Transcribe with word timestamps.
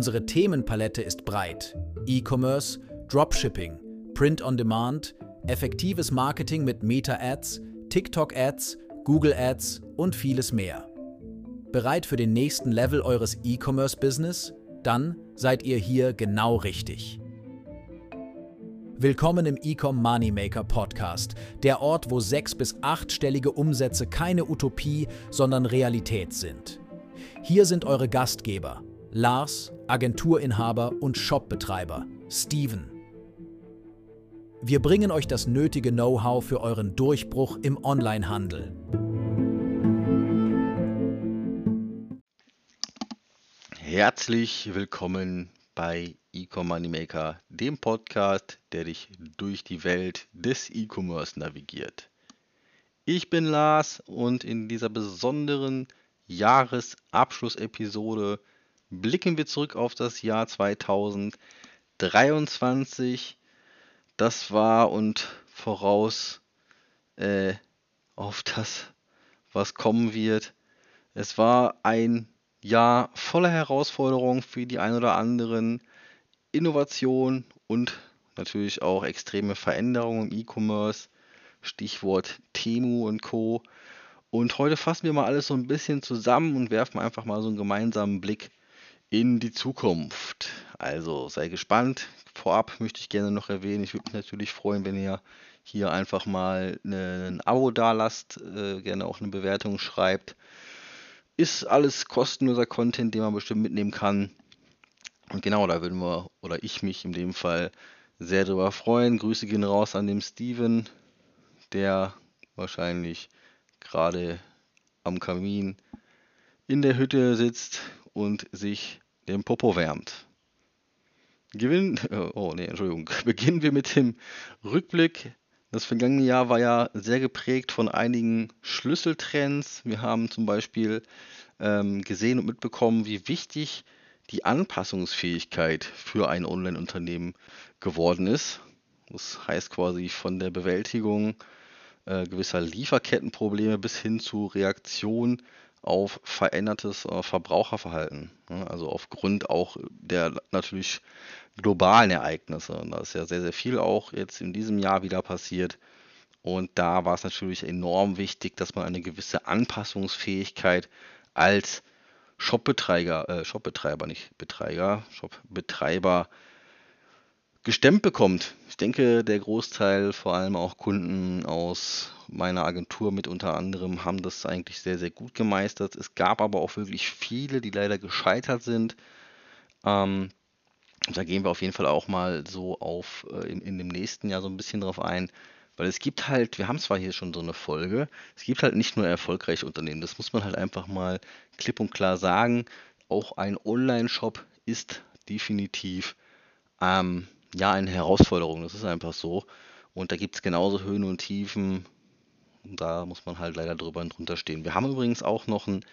Unsere 0.00 0.24
Themenpalette 0.24 1.02
ist 1.02 1.26
breit. 1.26 1.76
E-Commerce, 2.06 2.80
Dropshipping, 3.08 3.78
Print 4.14 4.40
on 4.40 4.56
Demand, 4.56 5.14
effektives 5.46 6.10
Marketing 6.10 6.64
mit 6.64 6.82
Meta-Ads, 6.82 7.60
TikTok-Ads, 7.90 8.78
Google-Ads 9.04 9.82
und 9.98 10.14
vieles 10.16 10.52
mehr. 10.52 10.88
Bereit 11.70 12.06
für 12.06 12.16
den 12.16 12.32
nächsten 12.32 12.72
Level 12.72 13.02
eures 13.02 13.40
E-Commerce-Business? 13.44 14.54
Dann 14.82 15.16
seid 15.34 15.64
ihr 15.64 15.76
hier 15.76 16.14
genau 16.14 16.56
richtig. 16.56 17.20
Willkommen 18.96 19.44
im 19.44 19.56
Ecom 19.56 19.96
Moneymaker 19.96 20.64
Podcast, 20.64 21.34
der 21.62 21.82
Ort, 21.82 22.10
wo 22.10 22.20
sechs- 22.20 22.54
bis 22.54 22.74
achtstellige 22.80 23.52
Umsätze 23.52 24.06
keine 24.06 24.48
Utopie, 24.48 25.08
sondern 25.30 25.66
Realität 25.66 26.32
sind. 26.32 26.80
Hier 27.42 27.66
sind 27.66 27.84
eure 27.84 28.08
Gastgeber, 28.08 28.82
Lars, 29.12 29.72
Agenturinhaber 29.90 30.92
und 31.00 31.18
Shopbetreiber, 31.18 32.06
Steven. 32.30 32.88
Wir 34.62 34.80
bringen 34.80 35.10
euch 35.10 35.26
das 35.26 35.48
nötige 35.48 35.90
Know-how 35.90 36.44
für 36.44 36.60
euren 36.60 36.94
Durchbruch 36.94 37.58
im 37.62 37.84
Onlinehandel. 37.84 38.72
Herzlich 43.80 44.72
willkommen 44.74 45.50
bei 45.74 46.14
Ecom 46.32 46.68
Moneymaker, 46.68 47.40
dem 47.48 47.76
Podcast, 47.76 48.60
der 48.70 48.84
dich 48.84 49.08
durch 49.38 49.64
die 49.64 49.82
Welt 49.82 50.28
des 50.32 50.70
E-Commerce 50.70 51.36
navigiert. 51.36 52.08
Ich 53.06 53.28
bin 53.28 53.44
Lars 53.44 54.00
und 54.06 54.44
in 54.44 54.68
dieser 54.68 54.88
besonderen 54.88 55.88
Jahresabschlussepisode 56.28 58.38
blicken 58.90 59.36
wir 59.36 59.46
zurück 59.46 59.76
auf 59.76 59.94
das 59.94 60.22
Jahr 60.22 60.46
2023 60.46 63.36
das 64.16 64.52
war 64.52 64.92
und 64.92 65.28
voraus 65.46 66.40
äh, 67.16 67.54
auf 68.16 68.42
das, 68.42 68.92
was 69.52 69.72
kommen 69.72 70.12
wird. 70.12 70.52
Es 71.14 71.38
war 71.38 71.76
ein 71.84 72.28
Jahr 72.62 73.10
voller 73.14 73.50
Herausforderungen 73.50 74.42
für 74.42 74.66
die 74.66 74.78
ein 74.78 74.94
oder 74.94 75.16
anderen, 75.16 75.82
Innovation 76.52 77.44
und 77.66 77.98
natürlich 78.36 78.82
auch 78.82 79.04
extreme 79.04 79.54
Veränderungen 79.54 80.30
im 80.30 80.38
E-Commerce. 80.38 81.08
Stichwort 81.62 82.40
Temu 82.52 83.08
und 83.08 83.22
Co. 83.22 83.62
Und 84.30 84.58
heute 84.58 84.76
fassen 84.76 85.04
wir 85.04 85.12
mal 85.12 85.24
alles 85.24 85.46
so 85.46 85.54
ein 85.54 85.66
bisschen 85.66 86.02
zusammen 86.02 86.56
und 86.56 86.70
werfen 86.70 86.98
einfach 86.98 87.24
mal 87.24 87.40
so 87.40 87.48
einen 87.48 87.56
gemeinsamen 87.56 88.20
Blick 88.20 88.50
in 89.10 89.40
die 89.40 89.50
Zukunft. 89.50 90.48
Also 90.78 91.28
sei 91.28 91.48
gespannt. 91.48 92.06
Vorab 92.34 92.78
möchte 92.78 93.00
ich 93.00 93.08
gerne 93.08 93.30
noch 93.30 93.50
erwähnen, 93.50 93.84
ich 93.84 93.92
würde 93.92 94.04
mich 94.06 94.14
natürlich 94.14 94.52
freuen, 94.52 94.84
wenn 94.84 94.96
ihr 94.96 95.20
hier 95.62 95.90
einfach 95.90 96.26
mal 96.26 96.80
ein 96.84 97.40
Abo 97.42 97.70
da 97.70 97.92
lasst, 97.92 98.40
äh, 98.40 98.80
gerne 98.80 99.04
auch 99.04 99.20
eine 99.20 99.28
Bewertung 99.28 99.78
schreibt. 99.78 100.36
Ist 101.36 101.64
alles 101.64 102.06
kostenloser 102.06 102.66
Content, 102.66 103.14
den 103.14 103.22
man 103.22 103.34
bestimmt 103.34 103.62
mitnehmen 103.62 103.90
kann. 103.90 104.30
Und 105.30 105.42
genau, 105.42 105.66
da 105.66 105.82
würden 105.82 105.98
wir, 105.98 106.30
oder 106.40 106.62
ich 106.62 106.82
mich 106.82 107.04
in 107.04 107.12
dem 107.12 107.34
Fall 107.34 107.70
sehr 108.18 108.44
darüber 108.44 108.72
freuen. 108.72 109.18
Grüße 109.18 109.46
gehen 109.46 109.64
raus 109.64 109.96
an 109.96 110.06
den 110.06 110.22
Steven, 110.22 110.88
der 111.72 112.14
wahrscheinlich 112.56 113.28
gerade 113.80 114.38
am 115.04 115.18
Kamin 115.18 115.76
in 116.66 116.82
der 116.82 116.96
Hütte 116.96 117.36
sitzt 117.36 117.80
und 118.12 118.46
sich 118.52 119.00
den 119.28 119.44
Popo 119.44 119.76
wärmt. 119.76 120.26
Gewinn, 121.52 121.98
oh 122.34 122.52
nee, 122.54 122.66
Entschuldigung. 122.66 123.08
Beginnen 123.24 123.62
wir 123.62 123.72
mit 123.72 123.96
dem 123.96 124.16
Rückblick. 124.64 125.32
Das 125.72 125.84
vergangene 125.84 126.24
Jahr 126.24 126.48
war 126.48 126.58
ja 126.58 126.90
sehr 126.94 127.20
geprägt 127.20 127.70
von 127.70 127.88
einigen 127.88 128.48
Schlüsseltrends. 128.60 129.82
Wir 129.84 130.02
haben 130.02 130.30
zum 130.30 130.44
Beispiel 130.44 131.02
ähm, 131.60 132.02
gesehen 132.02 132.40
und 132.40 132.46
mitbekommen, 132.46 133.06
wie 133.06 133.28
wichtig 133.28 133.84
die 134.30 134.44
Anpassungsfähigkeit 134.44 135.84
für 135.84 136.28
ein 136.28 136.44
Online-Unternehmen 136.44 137.34
geworden 137.78 138.26
ist. 138.26 138.60
Das 139.08 139.46
heißt 139.46 139.70
quasi 139.70 140.08
von 140.08 140.38
der 140.38 140.50
Bewältigung 140.50 141.34
äh, 142.04 142.24
gewisser 142.24 142.60
Lieferkettenprobleme 142.60 143.78
bis 143.78 143.96
hin 143.96 144.20
zu 144.20 144.46
Reaktion 144.46 145.42
auf 145.82 146.20
verändertes 146.24 147.04
äh, 147.04 147.22
Verbraucherverhalten. 147.22 148.30
Ne? 148.48 148.70
Also 148.70 148.88
aufgrund 148.88 149.48
auch 149.50 149.76
der 149.88 150.32
natürlich 150.50 151.00
globalen 151.60 152.10
Ereignisse. 152.10 152.74
Und 152.74 152.90
da 152.90 152.98
ist 152.98 153.14
ja 153.14 153.24
sehr, 153.26 153.40
sehr 153.40 153.52
viel 153.52 153.78
auch 153.78 154.12
jetzt 154.12 154.40
in 154.40 154.52
diesem 154.52 154.78
Jahr 154.78 155.02
wieder 155.02 155.22
passiert. 155.22 155.78
Und 156.42 156.70
da 156.74 157.04
war 157.04 157.14
es 157.14 157.24
natürlich 157.24 157.66
enorm 157.66 158.16
wichtig, 158.16 158.56
dass 158.56 158.74
man 158.74 158.84
eine 158.84 159.00
gewisse 159.00 159.46
Anpassungsfähigkeit 159.46 160.88
als 161.34 161.82
Shopbetreiber, 162.38 163.28
äh, 163.28 163.44
Shopbetreiber, 163.44 164.06
nicht 164.06 164.36
Betreiber, 164.38 165.04
Shopbetreiber 165.10 166.28
gestemmt 167.62 168.02
bekommt. 168.02 168.54
Ich 168.68 168.76
denke, 168.76 169.22
der 169.22 169.38
Großteil, 169.38 170.12
vor 170.12 170.34
allem 170.34 170.56
auch 170.56 170.76
Kunden 170.76 171.44
aus 171.44 172.12
meiner 172.28 172.64
Agentur 172.64 173.12
mit 173.12 173.28
unter 173.28 173.56
anderem, 173.56 174.04
haben 174.04 174.22
das 174.22 174.46
eigentlich 174.46 174.80
sehr, 174.80 174.98
sehr 174.98 175.10
gut 175.10 175.34
gemeistert. 175.34 175.96
Es 175.96 176.14
gab 176.14 176.40
aber 176.40 176.60
auch 176.60 176.76
wirklich 176.76 177.10
viele, 177.10 177.60
die 177.60 177.70
leider 177.70 177.98
gescheitert 177.98 178.62
sind. 178.62 178.96
Ähm, 179.84 180.30
da 181.12 181.24
gehen 181.24 181.44
wir 181.44 181.50
auf 181.50 181.62
jeden 181.62 181.72
Fall 181.72 181.86
auch 181.86 182.08
mal 182.08 182.44
so 182.46 182.78
auf 182.80 183.26
äh, 183.30 183.48
in, 183.48 183.60
in 183.60 183.78
dem 183.78 183.88
nächsten 183.88 184.30
Jahr 184.30 184.42
so 184.42 184.48
ein 184.48 184.56
bisschen 184.56 184.80
drauf 184.80 185.00
ein. 185.00 185.30
Weil 185.76 185.86
es 185.88 185.98
gibt 185.98 186.28
halt, 186.28 186.58
wir 186.58 186.68
haben 186.68 186.78
zwar 186.78 186.98
hier 186.98 187.12
schon 187.12 187.32
so 187.32 187.40
eine 187.40 187.54
Folge, 187.54 188.08
es 188.36 188.44
gibt 188.44 188.62
halt 188.62 188.74
nicht 188.76 188.96
nur 188.96 189.06
erfolgreiche 189.06 189.64
Unternehmen, 189.64 190.02
das 190.02 190.18
muss 190.18 190.32
man 190.34 190.44
halt 190.44 190.56
einfach 190.56 190.86
mal 190.88 191.20
klipp 191.56 191.80
und 191.80 191.90
klar 191.90 192.18
sagen. 192.18 192.66
Auch 193.08 193.38
ein 193.38 193.56
Online-Shop 193.64 194.44
ist 194.66 195.02
definitiv 195.28 196.16
ähm, 196.82 197.26
ja 197.54 197.72
eine 197.72 197.90
Herausforderung, 197.90 198.62
das 198.62 198.74
ist 198.74 198.84
einfach 198.84 199.12
so. 199.12 199.44
Und 199.94 200.12
da 200.12 200.16
gibt 200.16 200.36
es 200.36 200.42
genauso 200.42 200.82
Höhen 200.82 201.04
und 201.04 201.18
Tiefen. 201.18 201.84
Da 202.64 203.06
muss 203.06 203.26
man 203.26 203.38
halt 203.38 203.56
leider 203.56 203.74
drüber 203.74 204.00
und 204.00 204.16
drunter 204.16 204.36
stehen. 204.36 204.64
Wir 204.64 204.74
haben 204.74 204.90
übrigens 204.90 205.22
auch 205.22 205.46
noch 205.46 205.66
einen, 205.66 205.84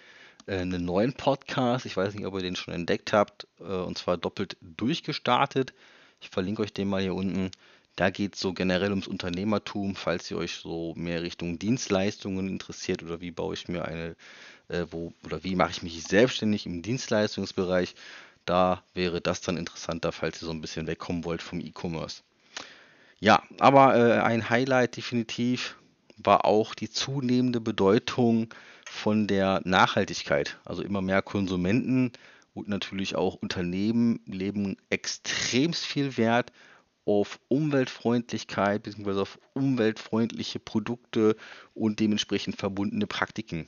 äh, 0.46 0.60
einen 0.60 0.86
neuen 0.86 1.14
Podcast. 1.14 1.86
Ich 1.86 1.98
weiß 1.98 2.14
nicht, 2.14 2.26
ob 2.26 2.36
ihr 2.36 2.42
den 2.42 2.56
schon 2.56 2.74
entdeckt 2.74 3.14
habt. 3.14 3.48
Äh, 3.60 3.64
und 3.64 3.98
zwar 3.98 4.18
doppelt 4.18 4.58
durchgestartet. 4.62 5.74
Ich 6.22 6.30
verlinke 6.30 6.62
euch 6.62 6.74
den 6.74 6.90
mal 6.90 7.02
hier 7.02 7.16
unten. 7.16 7.52
Da 7.96 8.12
geht 8.12 8.36
es 8.36 8.42
so 8.42 8.54
generell 8.54 8.92
ums 8.92 9.08
Unternehmertum, 9.08 9.96
falls 9.96 10.30
ihr 10.30 10.38
euch 10.38 10.58
so 10.58 10.94
mehr 10.96 11.24
Richtung 11.24 11.58
Dienstleistungen 11.58 12.48
interessiert 12.48 13.02
oder 13.02 13.22
wie 13.22 13.32
baue 13.32 13.56
ich 13.56 13.68
mir 13.68 13.86
eine, 13.86 14.16
äh, 14.68 14.86
wo 14.92 15.14
oder 15.26 15.44
wie 15.44 15.56
mache 15.56 15.72
ich 15.72 15.82
mich 15.82 16.04
selbstständig 16.04 16.68
im 16.68 16.84
Dienstleistungsbereich. 16.84 17.96
Da 18.48 18.82
wäre 18.94 19.20
das 19.20 19.42
dann 19.42 19.58
interessanter, 19.58 20.14
falls 20.14 20.42
ihr 20.42 20.46
so 20.46 20.52
ein 20.52 20.62
bisschen 20.62 20.88
wegkommen 20.88 21.26
wollt 21.26 21.42
vom 21.42 21.60
E-Commerce. 21.60 22.24
Ja, 23.20 23.44
aber 23.60 23.96
äh, 23.96 24.22
ein 24.22 24.50
Highlight 24.50 24.96
definitiv 24.96 25.76
war 26.16 26.46
auch 26.46 26.74
die 26.74 26.90
zunehmende 26.90 27.60
Bedeutung 27.60 28.48
von 28.90 29.28
der 29.28 29.62
Nachhaltigkeit. 29.66 30.58
Also 30.64 30.82
immer 30.82 31.02
mehr 31.02 31.22
Konsumenten 31.22 32.14
und 32.54 32.70
natürlich 32.70 33.18
auch 33.18 33.36
Unternehmen 33.36 34.22
leben 34.26 34.78
extrem 34.90 35.74
viel 35.74 36.16
Wert 36.16 36.54
auf 37.04 37.40
Umweltfreundlichkeit 37.50 38.84
bzw. 38.84 39.20
auf 39.20 39.40
umweltfreundliche 39.54 40.60
Produkte 40.60 41.36
und 41.74 42.00
dementsprechend 42.00 42.56
verbundene 42.56 43.08
Praktiken. 43.08 43.68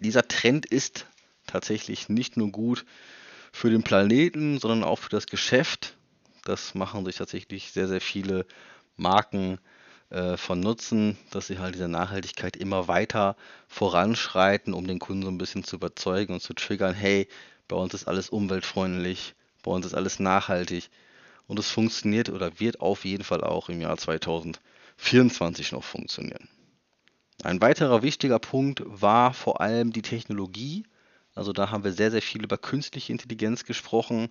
Dieser 0.00 0.28
Trend 0.28 0.66
ist 0.66 1.06
tatsächlich 1.46 2.10
nicht 2.10 2.36
nur 2.36 2.52
gut 2.52 2.84
für 3.52 3.70
den 3.70 3.82
Planeten, 3.82 4.58
sondern 4.58 4.84
auch 4.84 4.98
für 4.98 5.10
das 5.10 5.26
Geschäft. 5.26 5.96
Das 6.44 6.74
machen 6.74 7.04
sich 7.04 7.16
tatsächlich 7.16 7.72
sehr, 7.72 7.88
sehr 7.88 8.00
viele 8.00 8.46
Marken 8.96 9.58
äh, 10.10 10.36
von 10.36 10.60
Nutzen, 10.60 11.18
dass 11.30 11.46
sie 11.48 11.58
halt 11.58 11.74
diese 11.74 11.88
Nachhaltigkeit 11.88 12.56
immer 12.56 12.88
weiter 12.88 13.36
voranschreiten, 13.68 14.72
um 14.72 14.86
den 14.86 14.98
Kunden 14.98 15.22
so 15.22 15.28
ein 15.28 15.38
bisschen 15.38 15.64
zu 15.64 15.76
überzeugen 15.76 16.34
und 16.34 16.40
zu 16.40 16.54
triggern, 16.54 16.94
hey, 16.94 17.28
bei 17.68 17.76
uns 17.76 17.92
ist 17.94 18.08
alles 18.08 18.30
umweltfreundlich, 18.30 19.34
bei 19.62 19.70
uns 19.70 19.84
ist 19.84 19.94
alles 19.94 20.18
nachhaltig 20.18 20.88
und 21.46 21.58
es 21.58 21.70
funktioniert 21.70 22.30
oder 22.30 22.58
wird 22.60 22.80
auf 22.80 23.04
jeden 23.04 23.24
Fall 23.24 23.42
auch 23.42 23.68
im 23.68 23.80
Jahr 23.80 23.96
2024 23.96 25.72
noch 25.72 25.84
funktionieren. 25.84 26.48
Ein 27.44 27.60
weiterer 27.60 28.02
wichtiger 28.02 28.38
Punkt 28.38 28.82
war 28.84 29.32
vor 29.32 29.60
allem 29.60 29.92
die 29.92 30.02
Technologie. 30.02 30.84
Also 31.38 31.52
da 31.52 31.70
haben 31.70 31.84
wir 31.84 31.92
sehr, 31.92 32.10
sehr 32.10 32.20
viel 32.20 32.42
über 32.42 32.58
künstliche 32.58 33.12
Intelligenz 33.12 33.64
gesprochen, 33.64 34.28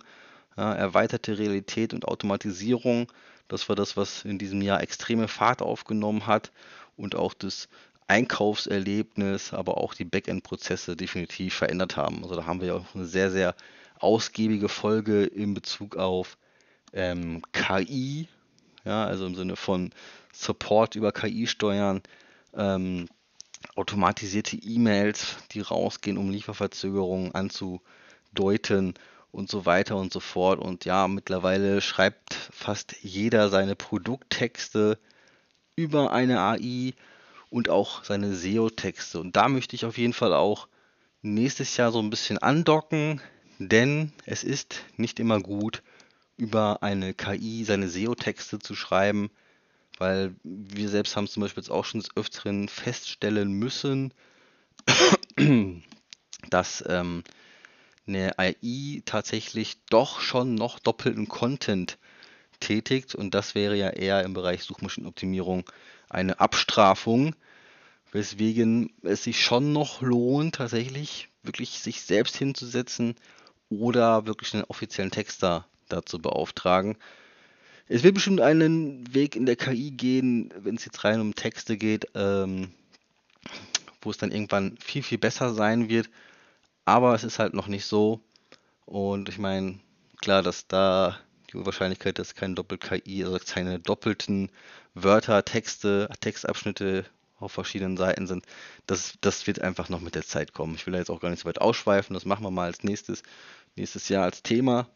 ja, 0.56 0.74
erweiterte 0.74 1.38
Realität 1.38 1.94
und 1.94 2.06
Automatisierung. 2.06 3.10
Das 3.48 3.68
war 3.70 3.76
das, 3.76 3.96
was 3.96 4.24
in 4.26 4.38
diesem 4.38 4.60
Jahr 4.60 4.82
extreme 4.82 5.26
Fahrt 5.26 5.62
aufgenommen 5.62 6.26
hat 6.26 6.52
und 6.96 7.14
auch 7.14 7.32
das 7.32 7.68
Einkaufserlebnis, 8.08 9.54
aber 9.54 9.78
auch 9.78 9.94
die 9.94 10.04
Backend-Prozesse 10.04 10.96
definitiv 10.96 11.54
verändert 11.54 11.96
haben. 11.96 12.22
Also 12.22 12.36
da 12.36 12.46
haben 12.46 12.60
wir 12.60 12.76
auch 12.76 12.94
eine 12.94 13.06
sehr, 13.06 13.30
sehr 13.30 13.54
ausgiebige 14.00 14.68
Folge 14.68 15.24
in 15.24 15.54
Bezug 15.54 15.96
auf 15.96 16.36
ähm, 16.92 17.42
KI, 17.52 18.28
ja, 18.84 19.06
also 19.06 19.26
im 19.26 19.34
Sinne 19.34 19.56
von 19.56 19.90
Support 20.32 20.94
über 20.94 21.12
KI 21.12 21.46
steuern, 21.46 22.02
ähm, 22.54 23.08
automatisierte 23.78 24.56
E-Mails, 24.56 25.36
die 25.52 25.60
rausgehen, 25.60 26.18
um 26.18 26.30
Lieferverzögerungen 26.30 27.32
anzudeuten 27.32 28.94
und 29.30 29.48
so 29.48 29.66
weiter 29.66 29.96
und 29.96 30.12
so 30.12 30.18
fort. 30.18 30.58
Und 30.58 30.84
ja, 30.84 31.06
mittlerweile 31.06 31.80
schreibt 31.80 32.34
fast 32.34 32.96
jeder 33.02 33.50
seine 33.50 33.76
Produkttexte 33.76 34.98
über 35.76 36.12
eine 36.12 36.40
AI 36.40 36.92
und 37.50 37.68
auch 37.68 38.02
seine 38.02 38.34
SEO-Texte. 38.34 39.20
Und 39.20 39.36
da 39.36 39.48
möchte 39.48 39.76
ich 39.76 39.84
auf 39.84 39.96
jeden 39.96 40.12
Fall 40.12 40.34
auch 40.34 40.66
nächstes 41.22 41.76
Jahr 41.76 41.92
so 41.92 42.00
ein 42.00 42.10
bisschen 42.10 42.38
andocken, 42.38 43.20
denn 43.60 44.12
es 44.26 44.42
ist 44.42 44.82
nicht 44.96 45.20
immer 45.20 45.40
gut, 45.40 45.84
über 46.36 46.82
eine 46.82 47.14
KI 47.14 47.62
seine 47.64 47.88
SEO-Texte 47.88 48.58
zu 48.58 48.74
schreiben, 48.74 49.30
weil 49.98 50.34
wir 50.42 50.88
selbst 50.88 51.16
haben 51.16 51.28
zum 51.28 51.42
Beispiel 51.42 51.62
jetzt 51.62 51.70
auch 51.70 51.84
schon 51.84 52.00
des 52.00 52.16
Öfteren 52.16 52.68
feststellen 52.68 53.52
müssen, 53.52 54.14
dass 56.50 56.84
ähm, 56.86 57.24
eine 58.06 58.38
AI 58.38 59.02
tatsächlich 59.04 59.78
doch 59.90 60.20
schon 60.20 60.54
noch 60.54 60.78
doppelten 60.78 61.28
Content 61.28 61.98
tätigt 62.60 63.14
und 63.14 63.34
das 63.34 63.54
wäre 63.54 63.76
ja 63.76 63.90
eher 63.90 64.24
im 64.24 64.34
Bereich 64.34 64.64
Suchmaschinenoptimierung 64.64 65.64
eine 66.08 66.40
Abstrafung, 66.40 67.36
weswegen 68.12 68.92
es 69.02 69.24
sich 69.24 69.42
schon 69.42 69.72
noch 69.72 70.00
lohnt, 70.00 70.56
tatsächlich 70.56 71.28
wirklich 71.42 71.80
sich 71.80 72.02
selbst 72.02 72.36
hinzusetzen 72.36 73.14
oder 73.68 74.26
wirklich 74.26 74.54
einen 74.54 74.64
offiziellen 74.64 75.10
Texter 75.10 75.66
dazu 75.88 76.18
beauftragen. 76.18 76.96
Es 77.90 78.02
wird 78.02 78.14
bestimmt 78.14 78.40
einen 78.40 79.14
Weg 79.14 79.34
in 79.34 79.46
der 79.46 79.56
KI 79.56 79.90
gehen, 79.90 80.52
wenn 80.58 80.76
es 80.76 80.84
jetzt 80.84 81.04
rein 81.04 81.20
um 81.20 81.34
Texte 81.34 81.78
geht, 81.78 82.06
ähm, 82.14 82.70
wo 84.02 84.10
es 84.10 84.18
dann 84.18 84.30
irgendwann 84.30 84.76
viel, 84.78 85.02
viel 85.02 85.16
besser 85.18 85.54
sein 85.54 85.88
wird. 85.88 86.10
Aber 86.84 87.14
es 87.14 87.24
ist 87.24 87.38
halt 87.38 87.54
noch 87.54 87.66
nicht 87.66 87.86
so. 87.86 88.20
Und 88.84 89.30
ich 89.30 89.38
meine, 89.38 89.78
klar, 90.20 90.42
dass 90.42 90.66
da 90.66 91.18
die 91.50 91.64
Wahrscheinlichkeit, 91.64 92.18
dass 92.18 92.34
keine 92.34 92.54
Doppel-KI, 92.54 93.24
also 93.24 93.38
keine 93.38 93.78
doppelten 93.78 94.50
Wörter, 94.94 95.44
Texte, 95.44 96.10
Textabschnitte 96.20 97.06
auf 97.38 97.52
verschiedenen 97.52 97.96
Seiten 97.96 98.26
sind, 98.26 98.44
das, 98.86 99.14
das 99.22 99.46
wird 99.46 99.62
einfach 99.62 99.88
noch 99.88 100.00
mit 100.00 100.14
der 100.14 100.24
Zeit 100.24 100.52
kommen. 100.52 100.74
Ich 100.74 100.86
will 100.86 100.92
da 100.92 100.98
jetzt 100.98 101.10
auch 101.10 101.20
gar 101.20 101.30
nicht 101.30 101.40
so 101.40 101.48
weit 101.48 101.60
ausschweifen, 101.60 102.14
das 102.14 102.26
machen 102.26 102.44
wir 102.44 102.50
mal 102.50 102.66
als 102.66 102.82
nächstes, 102.82 103.22
nächstes 103.76 104.08
Jahr 104.10 104.24
als 104.24 104.42
Thema. 104.42 104.88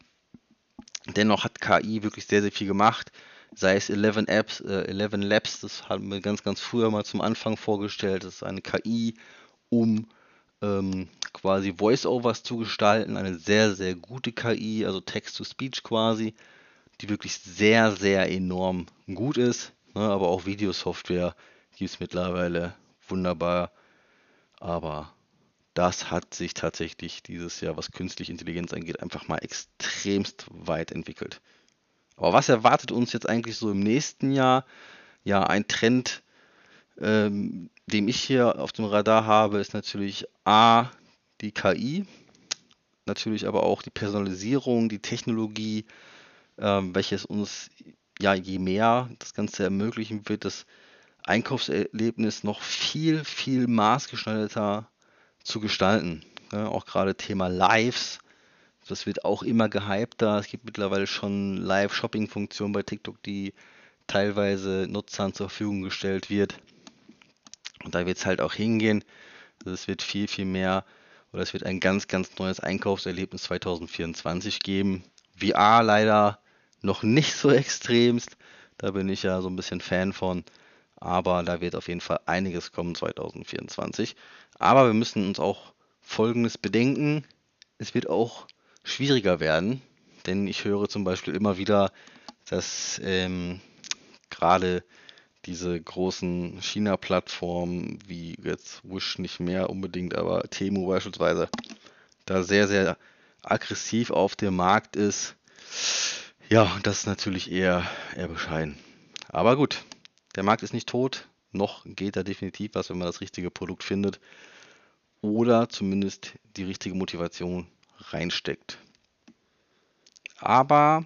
Dennoch 1.07 1.43
hat 1.43 1.59
KI 1.59 2.03
wirklich 2.03 2.25
sehr, 2.27 2.41
sehr 2.41 2.51
viel 2.51 2.67
gemacht. 2.67 3.11
Sei 3.55 3.75
es 3.75 3.89
11 3.89 4.27
Apps, 4.27 4.61
äh, 4.61 4.85
11 4.87 5.13
Labs, 5.17 5.59
das 5.59 5.89
haben 5.89 6.09
wir 6.11 6.21
ganz, 6.21 6.43
ganz 6.43 6.59
früher 6.59 6.89
mal 6.89 7.03
zum 7.03 7.21
Anfang 7.21 7.57
vorgestellt. 7.57 8.23
Das 8.23 8.35
ist 8.35 8.43
eine 8.43 8.61
KI, 8.61 9.15
um 9.69 10.07
ähm, 10.61 11.09
quasi 11.33 11.73
Voice-Overs 11.77 12.43
zu 12.43 12.57
gestalten. 12.57 13.17
Eine 13.17 13.35
sehr, 13.35 13.75
sehr 13.75 13.95
gute 13.95 14.31
KI, 14.31 14.85
also 14.85 15.01
Text-to-Speech 15.01 15.83
quasi, 15.83 16.33
die 17.01 17.09
wirklich 17.09 17.33
sehr, 17.33 17.91
sehr 17.91 18.31
enorm 18.31 18.87
gut 19.13 19.37
ist. 19.37 19.73
Ne? 19.93 20.01
Aber 20.01 20.29
auch 20.29 20.45
Videosoftware 20.45 21.35
gibt 21.75 21.91
es 21.91 21.99
mittlerweile 21.99 22.73
wunderbar. 23.07 23.71
Aber 24.59 25.13
das 25.73 26.11
hat 26.11 26.33
sich 26.33 26.53
tatsächlich 26.53 27.23
dieses 27.23 27.61
Jahr, 27.61 27.77
was 27.77 27.91
künstliche 27.91 28.31
Intelligenz 28.31 28.73
angeht, 28.73 29.01
einfach 29.01 29.27
mal 29.27 29.37
extremst 29.37 30.45
weit 30.49 30.91
entwickelt. 30.91 31.41
Aber 32.15 32.33
was 32.33 32.49
erwartet 32.49 32.91
uns 32.91 33.11
jetzt 33.13 33.27
eigentlich 33.27 33.57
so 33.57 33.71
im 33.71 33.79
nächsten 33.79 34.31
Jahr? 34.31 34.65
Ja, 35.23 35.43
ein 35.43 35.67
Trend, 35.67 36.21
ähm, 36.99 37.69
den 37.87 38.07
ich 38.07 38.21
hier 38.21 38.59
auf 38.59 38.71
dem 38.71 38.85
Radar 38.85 39.25
habe, 39.25 39.59
ist 39.59 39.73
natürlich 39.73 40.25
A, 40.43 40.91
die 41.41 41.51
KI, 41.51 42.05
natürlich 43.05 43.47
aber 43.47 43.63
auch 43.63 43.81
die 43.81 43.89
Personalisierung, 43.89 44.89
die 44.89 44.99
Technologie, 44.99 45.85
ähm, 46.59 46.93
welches 46.93 47.25
uns 47.25 47.71
ja 48.21 48.33
je 48.35 48.59
mehr 48.59 49.09
das 49.19 49.33
Ganze 49.33 49.63
ermöglichen 49.63 50.29
wird, 50.29 50.45
das 50.45 50.65
Einkaufserlebnis 51.23 52.43
noch 52.43 52.61
viel, 52.61 53.23
viel 53.23 53.67
maßgeschneiderter 53.67 54.87
zu 55.43 55.59
gestalten. 55.59 56.23
Ja, 56.51 56.67
auch 56.67 56.85
gerade 56.85 57.15
Thema 57.15 57.47
Lives, 57.47 58.19
das 58.87 59.05
wird 59.05 59.23
auch 59.23 59.43
immer 59.43 59.69
gehypter. 59.69 60.37
Es 60.37 60.47
gibt 60.47 60.65
mittlerweile 60.65 61.07
schon 61.07 61.57
Live-Shopping-Funktionen 61.57 62.73
bei 62.73 62.83
TikTok, 62.83 63.21
die 63.23 63.53
teilweise 64.07 64.87
Nutzern 64.89 65.33
zur 65.33 65.49
Verfügung 65.49 65.83
gestellt 65.83 66.29
wird. 66.29 66.59
Und 67.83 67.95
da 67.95 68.05
wird 68.05 68.17
es 68.17 68.25
halt 68.25 68.41
auch 68.41 68.53
hingehen. 68.53 69.03
Es 69.65 69.87
wird 69.87 70.01
viel, 70.01 70.27
viel 70.27 70.45
mehr 70.45 70.83
oder 71.31 71.41
es 71.41 71.53
wird 71.53 71.65
ein 71.65 71.79
ganz, 71.79 72.07
ganz 72.07 72.37
neues 72.37 72.59
Einkaufserlebnis 72.59 73.43
2024 73.43 74.59
geben. 74.59 75.03
VR 75.37 75.81
leider 75.83 76.39
noch 76.81 77.03
nicht 77.03 77.35
so 77.35 77.49
extremst. 77.51 78.37
Da 78.77 78.91
bin 78.91 79.07
ich 79.07 79.23
ja 79.23 79.41
so 79.41 79.49
ein 79.49 79.55
bisschen 79.55 79.81
Fan 79.81 80.13
von. 80.13 80.43
Aber 81.03 81.43
da 81.43 81.59
wird 81.59 81.75
auf 81.75 81.89
jeden 81.89 81.99
Fall 81.99 82.21
einiges 82.25 82.71
kommen 82.71 82.95
2024. 82.95 84.15
Aber 84.57 84.87
wir 84.87 84.93
müssen 84.93 85.27
uns 85.27 85.37
auch 85.37 85.73
Folgendes 85.99 86.57
bedenken. 86.57 87.25
Es 87.77 87.93
wird 87.93 88.07
auch 88.07 88.47
schwieriger 88.85 89.41
werden, 89.41 89.81
denn 90.25 90.47
ich 90.47 90.63
höre 90.63 90.87
zum 90.87 91.03
Beispiel 91.03 91.35
immer 91.35 91.57
wieder, 91.57 91.91
dass 92.45 93.01
ähm, 93.03 93.59
gerade 94.29 94.81
diese 95.45 95.77
großen 95.77 96.61
China-Plattformen 96.61 97.99
wie 98.07 98.37
jetzt 98.41 98.79
Wish 98.85 99.19
nicht 99.19 99.41
mehr 99.41 99.69
unbedingt, 99.69 100.15
aber 100.15 100.43
Temu 100.43 100.87
beispielsweise, 100.87 101.49
da 102.25 102.43
sehr, 102.43 102.69
sehr 102.69 102.97
aggressiv 103.41 104.09
auf 104.09 104.37
dem 104.37 104.55
Markt 104.55 104.95
ist. 104.95 105.35
Ja, 106.47 106.79
das 106.83 106.99
ist 106.99 107.07
natürlich 107.07 107.51
eher, 107.51 107.85
eher 108.15 108.29
bescheiden. 108.29 108.77
Aber 109.27 109.57
gut, 109.57 109.83
der 110.35 110.43
Markt 110.43 110.63
ist 110.63 110.73
nicht 110.73 110.89
tot, 110.89 111.27
noch 111.51 111.85
geht 111.85 112.15
da 112.15 112.23
definitiv 112.23 112.71
was, 112.73 112.89
wenn 112.89 112.97
man 112.97 113.07
das 113.07 113.21
richtige 113.21 113.51
Produkt 113.51 113.83
findet 113.83 114.19
oder 115.21 115.69
zumindest 115.69 116.33
die 116.57 116.63
richtige 116.63 116.95
Motivation 116.95 117.67
reinsteckt. 117.97 118.77
Aber 120.37 121.05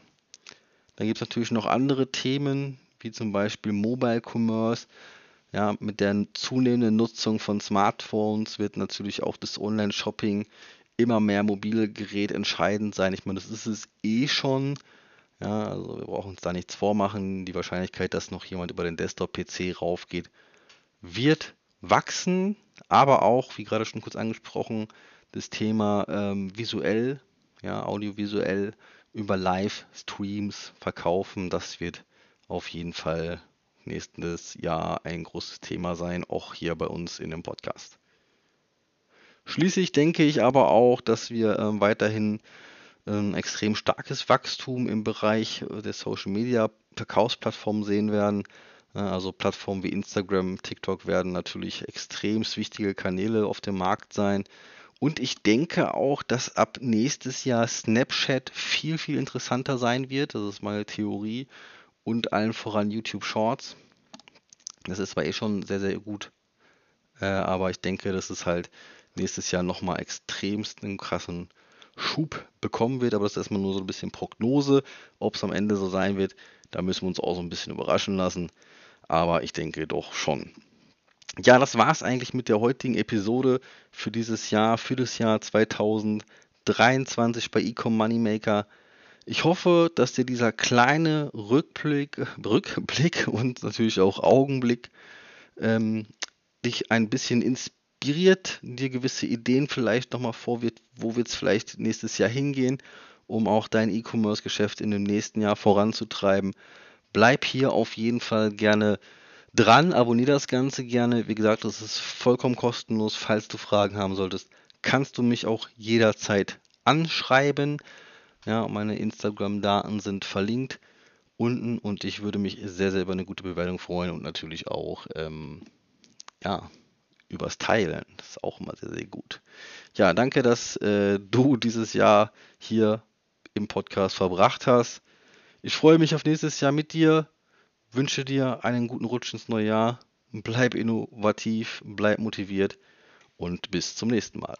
dann 0.95 1.07
gibt 1.07 1.21
es 1.21 1.27
natürlich 1.27 1.51
noch 1.51 1.65
andere 1.65 2.11
Themen, 2.11 2.79
wie 2.99 3.11
zum 3.11 3.31
Beispiel 3.31 3.71
Mobile 3.71 4.21
Commerce. 4.21 4.87
Ja, 5.53 5.75
mit 5.79 5.99
der 6.01 6.25
zunehmenden 6.33 6.95
Nutzung 6.95 7.39
von 7.39 7.61
Smartphones 7.61 8.59
wird 8.59 8.75
natürlich 8.75 9.23
auch 9.23 9.37
das 9.37 9.59
Online-Shopping 9.59 10.45
immer 10.97 11.19
mehr 11.19 11.43
mobile 11.43 11.87
Gerät 11.87 12.31
entscheidend 12.31 12.95
sein. 12.95 13.13
Ich 13.13 13.25
meine, 13.25 13.39
das 13.39 13.49
ist 13.49 13.65
es 13.65 13.87
eh 14.03 14.27
schon. 14.27 14.77
Ja, 15.39 15.69
also 15.69 15.97
wir 15.97 16.05
brauchen 16.05 16.31
uns 16.31 16.41
da 16.41 16.51
nichts 16.51 16.75
vormachen. 16.75 17.45
Die 17.45 17.55
Wahrscheinlichkeit, 17.55 18.13
dass 18.13 18.31
noch 18.31 18.45
jemand 18.45 18.71
über 18.71 18.83
den 18.83 18.97
Desktop-PC 18.97 19.81
raufgeht, 19.81 20.29
wird 21.01 21.53
wachsen, 21.81 22.55
aber 22.87 23.21
auch, 23.21 23.57
wie 23.57 23.63
gerade 23.63 23.85
schon 23.85 24.01
kurz 24.01 24.15
angesprochen, 24.15 24.87
das 25.31 25.49
Thema 25.49 26.05
ähm, 26.07 26.57
visuell, 26.57 27.21
ja, 27.61 27.85
audiovisuell 27.85 28.73
über 29.13 29.37
Live-Streams 29.37 30.73
verkaufen, 30.79 31.49
das 31.49 31.79
wird 31.79 32.03
auf 32.47 32.67
jeden 32.69 32.93
Fall 32.93 33.41
nächstes 33.85 34.55
Jahr 34.55 35.05
ein 35.05 35.23
großes 35.23 35.59
Thema 35.59 35.95
sein, 35.95 36.23
auch 36.27 36.53
hier 36.53 36.75
bei 36.75 36.87
uns 36.87 37.19
in 37.19 37.29
dem 37.29 37.43
Podcast. 37.43 37.99
Schließlich 39.45 39.91
denke 39.91 40.23
ich 40.23 40.43
aber 40.43 40.69
auch, 40.69 40.99
dass 40.99 41.29
wir 41.29 41.57
äh, 41.57 41.79
weiterhin 41.79 42.41
ein 43.07 43.33
extrem 43.35 43.75
starkes 43.75 44.27
Wachstum 44.29 44.87
im 44.87 45.03
Bereich 45.03 45.65
der 45.69 45.93
Social 45.93 46.31
Media 46.31 46.69
Verkaufsplattformen 46.95 47.83
sehen 47.83 48.11
werden. 48.11 48.43
Also 48.93 49.31
Plattformen 49.31 49.83
wie 49.83 49.89
Instagram, 49.89 50.61
TikTok 50.61 51.05
werden 51.05 51.31
natürlich 51.31 51.87
extrem 51.87 52.43
wichtige 52.43 52.95
Kanäle 52.95 53.45
auf 53.45 53.61
dem 53.61 53.77
Markt 53.77 54.13
sein. 54.13 54.43
Und 54.99 55.19
ich 55.19 55.43
denke 55.43 55.93
auch, 55.93 56.23
dass 56.23 56.55
ab 56.55 56.79
nächstes 56.81 57.43
Jahr 57.43 57.67
Snapchat 57.67 58.49
viel, 58.49 58.97
viel 58.97 59.19
interessanter 59.19 59.77
sein 59.77 60.09
wird. 60.09 60.33
Das 60.33 60.41
ist 60.41 60.63
meine 60.63 60.85
Theorie. 60.85 61.47
Und 62.03 62.33
allen 62.33 62.53
voran 62.53 62.89
YouTube 62.89 63.23
Shorts. 63.23 63.75
Das 64.85 64.97
ist 64.97 65.11
zwar 65.11 65.25
eh 65.25 65.33
schon 65.33 65.61
sehr, 65.63 65.79
sehr 65.79 65.99
gut. 65.99 66.31
Äh, 67.19 67.25
aber 67.25 67.69
ich 67.69 67.79
denke, 67.79 68.11
dass 68.11 68.29
es 68.29 68.45
halt 68.45 68.71
nächstes 69.15 69.51
Jahr 69.51 69.63
nochmal 69.63 69.99
extremst 69.99 70.83
einen 70.83 70.97
krassen 70.97 71.49
Schub 71.97 72.47
bekommen 72.61 73.01
wird, 73.01 73.13
aber 73.13 73.25
das 73.25 73.33
ist 73.33 73.37
erstmal 73.37 73.61
nur 73.61 73.73
so 73.73 73.79
ein 73.79 73.87
bisschen 73.87 74.11
Prognose. 74.11 74.83
Ob 75.19 75.35
es 75.35 75.43
am 75.43 75.51
Ende 75.51 75.75
so 75.75 75.89
sein 75.89 76.17
wird, 76.17 76.35
da 76.71 76.81
müssen 76.81 77.01
wir 77.01 77.09
uns 77.09 77.19
auch 77.19 77.35
so 77.35 77.41
ein 77.41 77.49
bisschen 77.49 77.73
überraschen 77.73 78.17
lassen. 78.17 78.51
Aber 79.07 79.43
ich 79.43 79.53
denke 79.53 79.87
doch 79.87 80.13
schon. 80.13 80.51
Ja, 81.43 81.59
das 81.59 81.77
war 81.77 81.91
es 81.91 82.03
eigentlich 82.03 82.33
mit 82.33 82.49
der 82.49 82.59
heutigen 82.59 82.95
Episode 82.95 83.59
für 83.91 84.11
dieses 84.11 84.49
Jahr, 84.49 84.77
für 84.77 84.95
das 84.95 85.17
Jahr 85.17 85.39
2023. 85.41 86.25
2023 86.67 87.51
bei 87.51 87.61
Ecom 87.61 87.95
Moneymaker. 87.95 88.67
Ich 89.25 89.43
hoffe, 89.43 89.91
dass 89.93 90.13
dir 90.13 90.25
dieser 90.25 90.51
kleine 90.51 91.31
Rückblick, 91.33 92.25
Rückblick 92.45 93.27
und 93.31 93.63
natürlich 93.63 93.99
auch 93.99 94.19
Augenblick 94.19 94.89
ähm, 95.59 96.05
dich 96.65 96.91
ein 96.91 97.09
bisschen 97.09 97.41
inspiriert, 97.41 97.76
dir 98.13 98.89
gewisse 98.89 99.25
Ideen 99.25 99.67
vielleicht 99.67 100.13
nochmal 100.13 100.33
vorwirft, 100.33 100.81
wo 100.95 101.15
wird 101.15 101.27
es 101.27 101.35
vielleicht 101.35 101.79
nächstes 101.79 102.17
Jahr 102.17 102.29
hingehen, 102.29 102.77
um 103.27 103.47
auch 103.47 103.67
dein 103.67 103.89
E-Commerce-Geschäft 103.89 104.81
in 104.81 104.91
dem 104.91 105.03
nächsten 105.03 105.41
Jahr 105.41 105.55
voranzutreiben. 105.55 106.53
Bleib 107.13 107.45
hier 107.45 107.71
auf 107.71 107.97
jeden 107.97 108.19
Fall 108.19 108.51
gerne 108.51 108.99
dran, 109.53 109.93
abonniere 109.93 110.31
das 110.31 110.47
Ganze 110.47 110.83
gerne. 110.85 111.27
Wie 111.27 111.35
gesagt, 111.35 111.63
das 111.63 111.81
ist 111.81 111.97
vollkommen 111.97 112.55
kostenlos. 112.55 113.15
Falls 113.15 113.47
du 113.47 113.57
Fragen 113.57 113.97
haben 113.97 114.15
solltest, 114.15 114.49
kannst 114.81 115.17
du 115.17 115.23
mich 115.23 115.45
auch 115.45 115.67
jederzeit 115.75 116.59
anschreiben. 116.83 117.77
Ja, 118.45 118.67
meine 118.67 118.97
Instagram-Daten 118.97 119.99
sind 119.99 120.25
verlinkt 120.25 120.79
unten 121.37 121.77
und 121.77 122.03
ich 122.03 122.21
würde 122.21 122.39
mich 122.39 122.59
sehr, 122.63 122.91
sehr 122.91 123.01
über 123.01 123.13
eine 123.13 123.25
gute 123.25 123.43
Bewertung 123.43 123.79
freuen 123.79 124.11
und 124.11 124.23
natürlich 124.23 124.67
auch, 124.67 125.05
ähm, 125.15 125.61
ja, 126.43 126.69
übers 127.29 127.57
Teilen. 127.57 128.05
Das 128.17 128.31
ist 128.31 128.43
auch 128.43 128.59
immer 128.59 128.75
sehr, 128.75 128.89
sehr 128.89 129.05
gut. 129.05 129.41
Ja, 129.95 130.13
danke, 130.13 130.43
dass 130.43 130.75
äh, 130.77 131.19
du 131.19 131.57
dieses 131.57 131.93
Jahr 131.93 132.31
hier 132.57 133.03
im 133.53 133.67
Podcast 133.67 134.15
verbracht 134.15 134.67
hast. 134.67 135.01
Ich 135.61 135.75
freue 135.75 135.97
mich 135.97 136.15
auf 136.15 136.23
nächstes 136.23 136.59
Jahr 136.59 136.71
mit 136.71 136.93
dir. 136.93 137.27
Wünsche 137.91 138.25
dir 138.25 138.63
einen 138.63 138.87
guten 138.87 139.05
Rutsch 139.05 139.33
ins 139.33 139.49
neue 139.49 139.67
Jahr. 139.67 139.99
Bleib 140.31 140.75
innovativ, 140.75 141.81
bleib 141.85 142.19
motiviert 142.19 142.77
und 143.37 143.71
bis 143.71 143.95
zum 143.95 144.09
nächsten 144.09 144.39
Mal. 144.39 144.57